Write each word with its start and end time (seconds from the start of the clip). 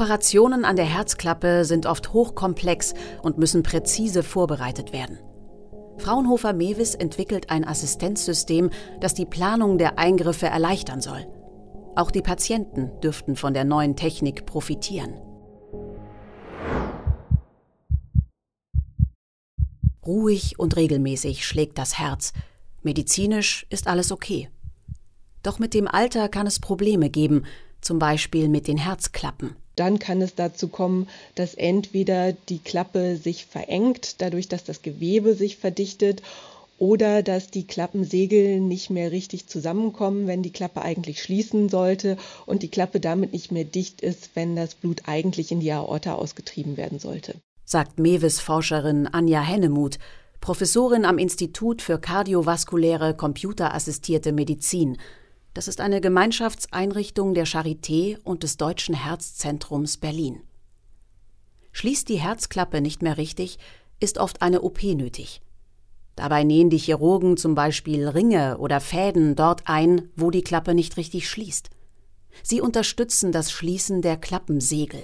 Operationen 0.00 0.64
an 0.64 0.76
der 0.76 0.84
Herzklappe 0.84 1.64
sind 1.64 1.84
oft 1.84 2.12
hochkomplex 2.12 2.94
und 3.20 3.36
müssen 3.36 3.64
präzise 3.64 4.22
vorbereitet 4.22 4.92
werden. 4.92 5.18
Fraunhofer 5.96 6.52
Mewis 6.52 6.94
entwickelt 6.94 7.50
ein 7.50 7.66
Assistenzsystem, 7.66 8.70
das 9.00 9.14
die 9.14 9.26
Planung 9.26 9.76
der 9.76 9.98
Eingriffe 9.98 10.46
erleichtern 10.46 11.00
soll. 11.00 11.26
Auch 11.96 12.12
die 12.12 12.22
Patienten 12.22 12.92
dürften 13.00 13.34
von 13.34 13.54
der 13.54 13.64
neuen 13.64 13.96
Technik 13.96 14.46
profitieren. 14.46 15.14
Ruhig 20.06 20.60
und 20.60 20.76
regelmäßig 20.76 21.44
schlägt 21.44 21.76
das 21.76 21.98
Herz. 21.98 22.34
Medizinisch 22.84 23.66
ist 23.68 23.88
alles 23.88 24.12
okay. 24.12 24.48
Doch 25.42 25.58
mit 25.58 25.74
dem 25.74 25.88
Alter 25.88 26.28
kann 26.28 26.46
es 26.46 26.60
Probleme 26.60 27.10
geben, 27.10 27.46
zum 27.80 27.98
Beispiel 27.98 28.48
mit 28.48 28.68
den 28.68 28.78
Herzklappen. 28.78 29.56
Dann 29.78 29.98
kann 29.98 30.20
es 30.22 30.34
dazu 30.34 30.68
kommen, 30.68 31.08
dass 31.34 31.54
entweder 31.54 32.32
die 32.32 32.58
Klappe 32.58 33.16
sich 33.16 33.46
verengt, 33.46 34.16
dadurch, 34.18 34.48
dass 34.48 34.64
das 34.64 34.82
Gewebe 34.82 35.34
sich 35.34 35.56
verdichtet, 35.56 36.22
oder 36.78 37.22
dass 37.22 37.50
die 37.50 37.66
Klappensegel 37.66 38.60
nicht 38.60 38.88
mehr 38.88 39.10
richtig 39.10 39.48
zusammenkommen, 39.48 40.26
wenn 40.26 40.42
die 40.42 40.52
Klappe 40.52 40.82
eigentlich 40.82 41.22
schließen 41.22 41.68
sollte 41.68 42.16
und 42.46 42.62
die 42.62 42.68
Klappe 42.68 43.00
damit 43.00 43.32
nicht 43.32 43.50
mehr 43.50 43.64
dicht 43.64 44.00
ist, 44.00 44.30
wenn 44.34 44.54
das 44.54 44.74
Blut 44.76 45.02
eigentlich 45.06 45.50
in 45.50 45.60
die 45.60 45.72
Aorta 45.72 46.14
ausgetrieben 46.14 46.76
werden 46.76 47.00
sollte. 47.00 47.34
Sagt 47.64 47.98
Mewis-Forscherin 47.98 49.08
Anja 49.08 49.42
Hennemuth, 49.42 49.98
Professorin 50.40 51.04
am 51.04 51.18
Institut 51.18 51.82
für 51.82 51.98
kardiovaskuläre 51.98 53.14
computerassistierte 53.14 54.32
Medizin 54.32 54.98
das 55.58 55.66
ist 55.66 55.80
eine 55.80 56.00
Gemeinschaftseinrichtung 56.00 57.34
der 57.34 57.44
Charité 57.44 58.16
und 58.22 58.44
des 58.44 58.58
Deutschen 58.58 58.94
Herzzentrums 58.94 59.96
Berlin. 59.96 60.40
Schließt 61.72 62.08
die 62.08 62.20
Herzklappe 62.20 62.80
nicht 62.80 63.02
mehr 63.02 63.16
richtig, 63.16 63.58
ist 63.98 64.18
oft 64.18 64.40
eine 64.40 64.62
OP 64.62 64.84
nötig. 64.84 65.40
Dabei 66.14 66.44
nähen 66.44 66.70
die 66.70 66.78
Chirurgen 66.78 67.36
zum 67.36 67.56
Beispiel 67.56 68.06
Ringe 68.06 68.58
oder 68.58 68.80
Fäden 68.80 69.34
dort 69.34 69.62
ein, 69.64 70.12
wo 70.14 70.30
die 70.30 70.42
Klappe 70.42 70.74
nicht 70.74 70.96
richtig 70.96 71.28
schließt. 71.28 71.70
Sie 72.44 72.60
unterstützen 72.60 73.32
das 73.32 73.50
Schließen 73.50 74.00
der 74.00 74.16
Klappensegel. 74.16 75.02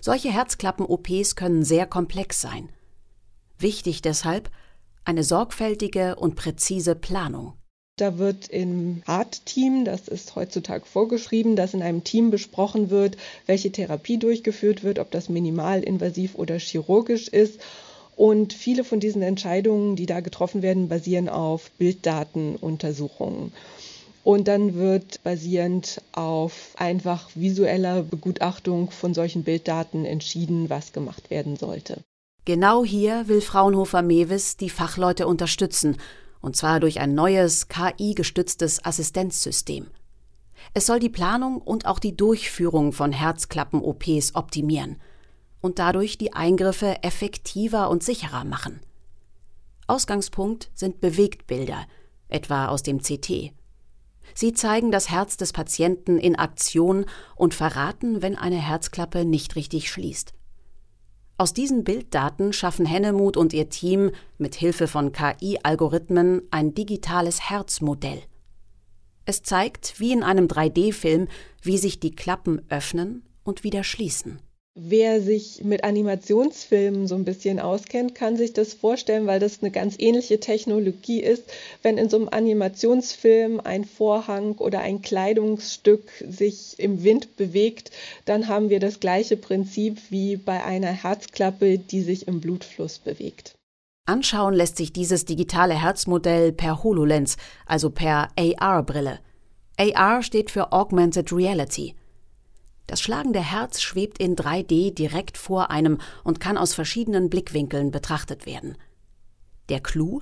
Solche 0.00 0.32
Herzklappen-OPs 0.32 1.36
können 1.36 1.62
sehr 1.62 1.86
komplex 1.86 2.40
sein. 2.40 2.70
Wichtig 3.60 4.02
deshalb 4.02 4.50
eine 5.04 5.22
sorgfältige 5.22 6.16
und 6.16 6.34
präzise 6.34 6.96
Planung. 6.96 7.52
Da 7.98 8.18
wird 8.18 8.48
im 8.48 9.02
Art-Team, 9.06 9.86
das 9.86 10.06
ist 10.06 10.36
heutzutage 10.36 10.84
vorgeschrieben, 10.84 11.56
dass 11.56 11.72
in 11.72 11.80
einem 11.80 12.04
Team 12.04 12.30
besprochen 12.30 12.90
wird, 12.90 13.16
welche 13.46 13.72
Therapie 13.72 14.18
durchgeführt 14.18 14.84
wird, 14.84 14.98
ob 14.98 15.10
das 15.10 15.30
minimalinvasiv 15.30 16.34
oder 16.34 16.58
chirurgisch 16.58 17.28
ist. 17.28 17.58
Und 18.14 18.52
viele 18.52 18.84
von 18.84 19.00
diesen 19.00 19.22
Entscheidungen, 19.22 19.96
die 19.96 20.04
da 20.04 20.20
getroffen 20.20 20.60
werden, 20.60 20.88
basieren 20.90 21.30
auf 21.30 21.70
Bilddatenuntersuchungen. 21.78 23.54
Und 24.22 24.46
dann 24.46 24.74
wird 24.74 25.22
basierend 25.22 26.02
auf 26.12 26.74
einfach 26.76 27.30
visueller 27.34 28.02
Begutachtung 28.02 28.90
von 28.90 29.14
solchen 29.14 29.42
Bilddaten 29.42 30.04
entschieden, 30.04 30.68
was 30.68 30.92
gemacht 30.92 31.30
werden 31.30 31.56
sollte. 31.56 32.02
Genau 32.44 32.84
hier 32.84 33.26
will 33.26 33.40
Fraunhofer 33.40 34.02
Mewis 34.02 34.58
die 34.58 34.70
Fachleute 34.70 35.26
unterstützen 35.26 35.96
und 36.46 36.54
zwar 36.54 36.78
durch 36.78 37.00
ein 37.00 37.12
neues 37.12 37.66
KI-gestütztes 37.66 38.84
Assistenzsystem. 38.84 39.88
Es 40.74 40.86
soll 40.86 41.00
die 41.00 41.08
Planung 41.08 41.60
und 41.60 41.86
auch 41.86 41.98
die 41.98 42.16
Durchführung 42.16 42.92
von 42.92 43.10
Herzklappen-OPs 43.10 44.36
optimieren 44.36 45.00
und 45.60 45.80
dadurch 45.80 46.18
die 46.18 46.34
Eingriffe 46.34 47.02
effektiver 47.02 47.90
und 47.90 48.04
sicherer 48.04 48.44
machen. 48.44 48.78
Ausgangspunkt 49.88 50.70
sind 50.72 51.00
Bewegtbilder, 51.00 51.84
etwa 52.28 52.68
aus 52.68 52.84
dem 52.84 53.02
CT. 53.02 53.52
Sie 54.32 54.52
zeigen 54.52 54.92
das 54.92 55.10
Herz 55.10 55.36
des 55.36 55.52
Patienten 55.52 56.16
in 56.16 56.36
Aktion 56.36 57.06
und 57.34 57.54
verraten, 57.54 58.22
wenn 58.22 58.36
eine 58.36 58.62
Herzklappe 58.62 59.24
nicht 59.24 59.56
richtig 59.56 59.90
schließt. 59.90 60.32
Aus 61.38 61.52
diesen 61.52 61.84
Bilddaten 61.84 62.54
schaffen 62.54 62.86
Hennemuth 62.86 63.36
und 63.36 63.52
ihr 63.52 63.68
Team 63.68 64.10
mit 64.38 64.54
Hilfe 64.54 64.88
von 64.88 65.12
KI-Algorithmen 65.12 66.42
ein 66.50 66.74
digitales 66.74 67.50
Herzmodell. 67.50 68.22
Es 69.26 69.42
zeigt, 69.42 70.00
wie 70.00 70.12
in 70.12 70.22
einem 70.22 70.46
3D-Film, 70.46 71.28
wie 71.60 71.76
sich 71.76 72.00
die 72.00 72.12
Klappen 72.12 72.62
öffnen 72.70 73.22
und 73.44 73.64
wieder 73.64 73.84
schließen. 73.84 74.40
Wer 74.78 75.22
sich 75.22 75.64
mit 75.64 75.84
Animationsfilmen 75.84 77.06
so 77.06 77.14
ein 77.14 77.24
bisschen 77.24 77.60
auskennt, 77.60 78.14
kann 78.14 78.36
sich 78.36 78.52
das 78.52 78.74
vorstellen, 78.74 79.26
weil 79.26 79.40
das 79.40 79.62
eine 79.62 79.70
ganz 79.70 79.94
ähnliche 79.98 80.38
Technologie 80.38 81.22
ist. 81.22 81.44
Wenn 81.82 81.96
in 81.96 82.10
so 82.10 82.18
einem 82.18 82.28
Animationsfilm 82.28 83.58
ein 83.60 83.86
Vorhang 83.86 84.56
oder 84.56 84.80
ein 84.80 85.00
Kleidungsstück 85.00 86.02
sich 86.28 86.74
im 86.76 87.02
Wind 87.02 87.38
bewegt, 87.38 87.90
dann 88.26 88.48
haben 88.48 88.68
wir 88.68 88.78
das 88.78 89.00
gleiche 89.00 89.38
Prinzip 89.38 89.98
wie 90.10 90.36
bei 90.36 90.62
einer 90.62 90.92
Herzklappe, 90.92 91.78
die 91.78 92.02
sich 92.02 92.28
im 92.28 92.42
Blutfluss 92.42 92.98
bewegt. 92.98 93.54
Anschauen 94.04 94.52
lässt 94.52 94.76
sich 94.76 94.92
dieses 94.92 95.24
digitale 95.24 95.80
Herzmodell 95.80 96.52
per 96.52 96.84
HoloLens, 96.84 97.38
also 97.64 97.88
per 97.88 98.28
AR-Brille. 98.36 99.20
AR 99.78 100.22
steht 100.22 100.50
für 100.50 100.72
Augmented 100.74 101.32
Reality. 101.32 101.94
Das 102.86 103.00
schlagende 103.00 103.40
Herz 103.40 103.80
schwebt 103.80 104.18
in 104.18 104.36
3D 104.36 104.94
direkt 104.94 105.36
vor 105.36 105.70
einem 105.70 105.98
und 106.22 106.40
kann 106.40 106.56
aus 106.56 106.74
verschiedenen 106.74 107.30
Blickwinkeln 107.30 107.90
betrachtet 107.90 108.46
werden. 108.46 108.76
Der 109.68 109.80
Clou? 109.80 110.20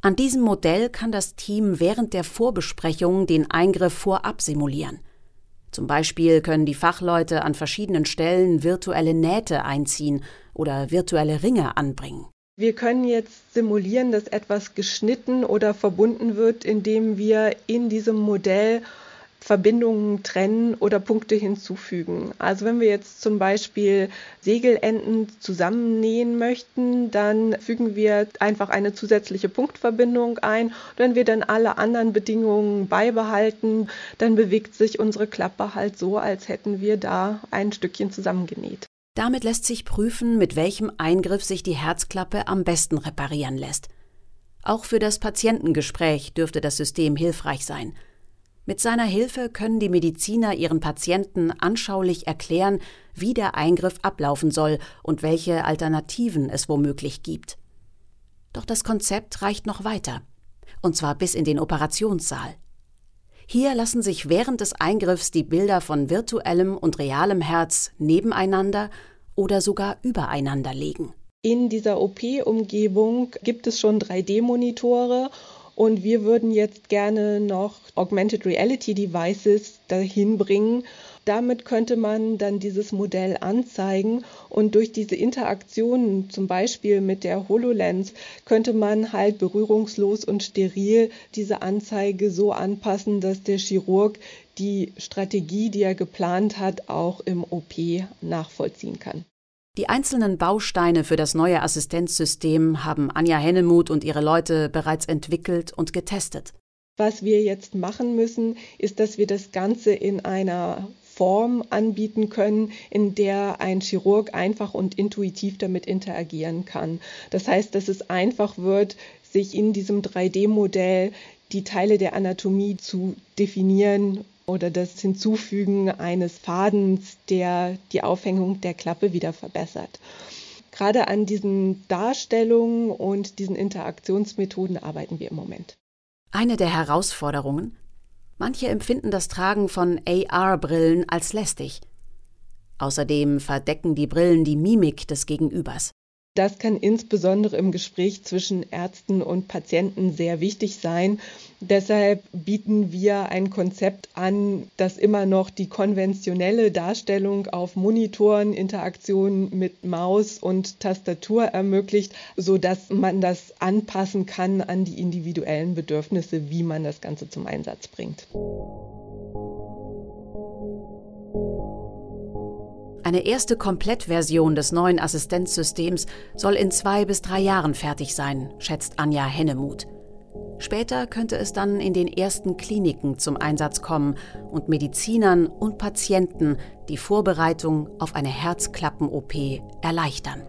An 0.00 0.16
diesem 0.16 0.42
Modell 0.42 0.88
kann 0.88 1.12
das 1.12 1.36
Team 1.36 1.78
während 1.80 2.14
der 2.14 2.24
Vorbesprechung 2.24 3.26
den 3.26 3.50
Eingriff 3.50 3.92
vorab 3.92 4.40
simulieren. 4.40 5.00
Zum 5.70 5.86
Beispiel 5.86 6.40
können 6.40 6.66
die 6.66 6.74
Fachleute 6.74 7.42
an 7.42 7.54
verschiedenen 7.54 8.04
Stellen 8.04 8.62
virtuelle 8.62 9.14
Nähte 9.14 9.64
einziehen 9.64 10.22
oder 10.54 10.90
virtuelle 10.90 11.42
Ringe 11.42 11.76
anbringen. 11.76 12.26
Wir 12.56 12.74
können 12.74 13.04
jetzt 13.04 13.54
simulieren, 13.54 14.12
dass 14.12 14.28
etwas 14.28 14.74
geschnitten 14.74 15.44
oder 15.44 15.72
verbunden 15.72 16.36
wird, 16.36 16.64
indem 16.64 17.16
wir 17.16 17.56
in 17.66 17.88
diesem 17.88 18.16
Modell 18.16 18.82
Verbindungen 19.42 20.22
trennen 20.22 20.74
oder 20.74 21.00
Punkte 21.00 21.34
hinzufügen. 21.34 22.32
Also 22.38 22.64
wenn 22.64 22.78
wir 22.78 22.88
jetzt 22.88 23.20
zum 23.20 23.40
Beispiel 23.40 24.08
Segelenden 24.40 25.28
zusammennähen 25.40 26.38
möchten, 26.38 27.10
dann 27.10 27.56
fügen 27.58 27.96
wir 27.96 28.28
einfach 28.38 28.68
eine 28.68 28.94
zusätzliche 28.94 29.48
Punktverbindung 29.48 30.38
ein. 30.38 30.72
Wenn 30.96 31.16
wir 31.16 31.24
dann 31.24 31.42
alle 31.42 31.76
anderen 31.76 32.12
Bedingungen 32.12 32.86
beibehalten, 32.86 33.88
dann 34.18 34.36
bewegt 34.36 34.76
sich 34.76 35.00
unsere 35.00 35.26
Klappe 35.26 35.74
halt 35.74 35.98
so, 35.98 36.18
als 36.18 36.48
hätten 36.48 36.80
wir 36.80 36.96
da 36.96 37.40
ein 37.50 37.72
Stückchen 37.72 38.12
zusammengenäht. 38.12 38.86
Damit 39.14 39.42
lässt 39.42 39.66
sich 39.66 39.84
prüfen, 39.84 40.38
mit 40.38 40.54
welchem 40.54 40.92
Eingriff 40.98 41.44
sich 41.44 41.64
die 41.64 41.76
Herzklappe 41.76 42.46
am 42.46 42.62
besten 42.62 42.96
reparieren 42.96 43.58
lässt. 43.58 43.88
Auch 44.62 44.84
für 44.84 45.00
das 45.00 45.18
Patientengespräch 45.18 46.32
dürfte 46.32 46.60
das 46.60 46.76
System 46.76 47.16
hilfreich 47.16 47.66
sein. 47.66 47.94
Mit 48.64 48.78
seiner 48.78 49.04
Hilfe 49.04 49.48
können 49.48 49.80
die 49.80 49.88
Mediziner 49.88 50.54
ihren 50.54 50.78
Patienten 50.78 51.50
anschaulich 51.50 52.28
erklären, 52.28 52.78
wie 53.12 53.34
der 53.34 53.56
Eingriff 53.56 53.96
ablaufen 54.02 54.52
soll 54.52 54.78
und 55.02 55.22
welche 55.22 55.64
Alternativen 55.64 56.48
es 56.48 56.68
womöglich 56.68 57.24
gibt. 57.24 57.58
Doch 58.52 58.64
das 58.64 58.84
Konzept 58.84 59.42
reicht 59.42 59.66
noch 59.66 59.82
weiter, 59.82 60.22
und 60.80 60.96
zwar 60.96 61.16
bis 61.16 61.34
in 61.34 61.44
den 61.44 61.58
Operationssaal. 61.58 62.54
Hier 63.48 63.74
lassen 63.74 64.00
sich 64.00 64.28
während 64.28 64.60
des 64.60 64.74
Eingriffs 64.74 65.32
die 65.32 65.42
Bilder 65.42 65.80
von 65.80 66.08
virtuellem 66.08 66.76
und 66.78 67.00
realem 67.00 67.40
Herz 67.40 67.90
nebeneinander 67.98 68.90
oder 69.34 69.60
sogar 69.60 69.96
übereinander 70.02 70.72
legen. 70.72 71.12
In 71.42 71.68
dieser 71.68 72.00
OP-Umgebung 72.00 73.32
gibt 73.42 73.66
es 73.66 73.80
schon 73.80 73.98
3D-Monitore 73.98 75.30
und 75.74 76.02
wir 76.02 76.22
würden 76.24 76.50
jetzt 76.50 76.88
gerne 76.88 77.40
noch 77.40 77.80
Augmented 77.94 78.44
Reality 78.44 78.94
Devices 78.94 79.80
dahin 79.88 80.38
bringen. 80.38 80.84
Damit 81.24 81.64
könnte 81.64 81.96
man 81.96 82.36
dann 82.36 82.58
dieses 82.58 82.90
Modell 82.90 83.36
anzeigen 83.40 84.24
und 84.48 84.74
durch 84.74 84.90
diese 84.92 85.14
Interaktionen, 85.14 86.30
zum 86.30 86.48
Beispiel 86.48 87.00
mit 87.00 87.22
der 87.22 87.48
HoloLens, 87.48 88.12
könnte 88.44 88.72
man 88.72 89.12
halt 89.12 89.38
berührungslos 89.38 90.24
und 90.24 90.42
steril 90.42 91.10
diese 91.34 91.62
Anzeige 91.62 92.30
so 92.30 92.52
anpassen, 92.52 93.20
dass 93.20 93.42
der 93.42 93.58
Chirurg 93.58 94.18
die 94.58 94.92
Strategie, 94.96 95.70
die 95.70 95.82
er 95.82 95.94
geplant 95.94 96.58
hat, 96.58 96.88
auch 96.88 97.20
im 97.20 97.44
OP 97.44 97.74
nachvollziehen 98.20 98.98
kann. 98.98 99.24
Die 99.78 99.88
einzelnen 99.88 100.36
Bausteine 100.36 101.02
für 101.02 101.16
das 101.16 101.34
neue 101.34 101.62
Assistenzsystem 101.62 102.84
haben 102.84 103.10
Anja 103.10 103.38
Hennemuth 103.38 103.88
und 103.88 104.04
ihre 104.04 104.20
Leute 104.20 104.68
bereits 104.68 105.06
entwickelt 105.06 105.72
und 105.72 105.94
getestet. 105.94 106.52
Was 106.98 107.22
wir 107.22 107.42
jetzt 107.42 107.74
machen 107.74 108.14
müssen, 108.14 108.58
ist, 108.76 109.00
dass 109.00 109.16
wir 109.16 109.26
das 109.26 109.50
Ganze 109.50 109.94
in 109.94 110.26
einer 110.26 110.88
Form 111.02 111.64
anbieten 111.70 112.28
können, 112.28 112.72
in 112.90 113.14
der 113.14 113.62
ein 113.62 113.80
Chirurg 113.80 114.34
einfach 114.34 114.74
und 114.74 114.98
intuitiv 114.98 115.56
damit 115.56 115.86
interagieren 115.86 116.66
kann. 116.66 117.00
Das 117.30 117.48
heißt, 117.48 117.74
dass 117.74 117.88
es 117.88 118.10
einfach 118.10 118.58
wird, 118.58 118.96
sich 119.22 119.54
in 119.54 119.72
diesem 119.72 120.02
3D-Modell 120.02 121.12
die 121.52 121.64
Teile 121.64 121.96
der 121.96 122.12
Anatomie 122.12 122.76
zu 122.76 123.16
definieren 123.38 124.24
oder 124.46 124.70
das 124.70 125.00
Hinzufügen 125.00 125.90
eines 125.90 126.38
Fadens, 126.38 127.16
der 127.28 127.78
die 127.92 128.02
Aufhängung 128.02 128.60
der 128.60 128.74
Klappe 128.74 129.12
wieder 129.12 129.32
verbessert. 129.32 130.00
Gerade 130.72 131.08
an 131.08 131.26
diesen 131.26 131.86
Darstellungen 131.88 132.90
und 132.90 133.38
diesen 133.38 133.56
Interaktionsmethoden 133.56 134.78
arbeiten 134.78 135.20
wir 135.20 135.30
im 135.30 135.36
Moment. 135.36 135.74
Eine 136.30 136.56
der 136.56 136.72
Herausforderungen? 136.72 137.76
Manche 138.38 138.68
empfinden 138.68 139.10
das 139.10 139.28
Tragen 139.28 139.68
von 139.68 140.00
AR-Brillen 140.06 141.08
als 141.08 141.32
lästig. 141.32 141.82
Außerdem 142.78 143.38
verdecken 143.38 143.94
die 143.94 144.06
Brillen 144.06 144.44
die 144.44 144.56
Mimik 144.56 145.06
des 145.06 145.26
Gegenübers. 145.26 145.92
Das 146.34 146.58
kann 146.58 146.78
insbesondere 146.78 147.58
im 147.58 147.72
Gespräch 147.72 148.24
zwischen 148.24 148.64
Ärzten 148.70 149.20
und 149.20 149.48
Patienten 149.48 150.14
sehr 150.14 150.40
wichtig 150.40 150.76
sein. 150.76 151.20
Deshalb 151.60 152.22
bieten 152.32 152.90
wir 152.90 153.28
ein 153.28 153.50
Konzept 153.50 154.08
an, 154.14 154.70
das 154.78 154.96
immer 154.96 155.26
noch 155.26 155.50
die 155.50 155.68
konventionelle 155.68 156.70
Darstellung 156.70 157.48
auf 157.48 157.76
Monitoren, 157.76 158.54
Interaktion 158.54 159.50
mit 159.50 159.84
Maus 159.84 160.38
und 160.38 160.80
Tastatur 160.80 161.44
ermöglicht, 161.44 162.14
sodass 162.38 162.88
man 162.88 163.20
das 163.20 163.52
anpassen 163.60 164.24
kann 164.24 164.62
an 164.62 164.86
die 164.86 164.98
individuellen 164.98 165.74
Bedürfnisse, 165.74 166.48
wie 166.48 166.62
man 166.62 166.82
das 166.82 167.02
Ganze 167.02 167.28
zum 167.28 167.46
Einsatz 167.46 167.88
bringt. 167.88 168.26
Eine 173.04 173.26
erste 173.26 173.56
Komplettversion 173.56 174.54
des 174.54 174.70
neuen 174.70 175.00
Assistenzsystems 175.00 176.06
soll 176.36 176.54
in 176.54 176.70
zwei 176.70 177.04
bis 177.04 177.20
drei 177.20 177.40
Jahren 177.40 177.74
fertig 177.74 178.14
sein, 178.14 178.52
schätzt 178.58 179.00
Anja 179.00 179.24
Hennemuth. 179.24 179.88
Später 180.58 181.08
könnte 181.08 181.36
es 181.36 181.52
dann 181.52 181.80
in 181.80 181.92
den 181.92 182.06
ersten 182.06 182.56
Kliniken 182.56 183.18
zum 183.18 183.36
Einsatz 183.36 183.82
kommen 183.82 184.14
und 184.52 184.68
Medizinern 184.68 185.46
und 185.46 185.78
Patienten 185.78 186.58
die 186.88 186.96
Vorbereitung 186.96 187.88
auf 187.98 188.14
eine 188.14 188.28
Herzklappen-OP 188.28 189.34
erleichtern. 189.82 190.42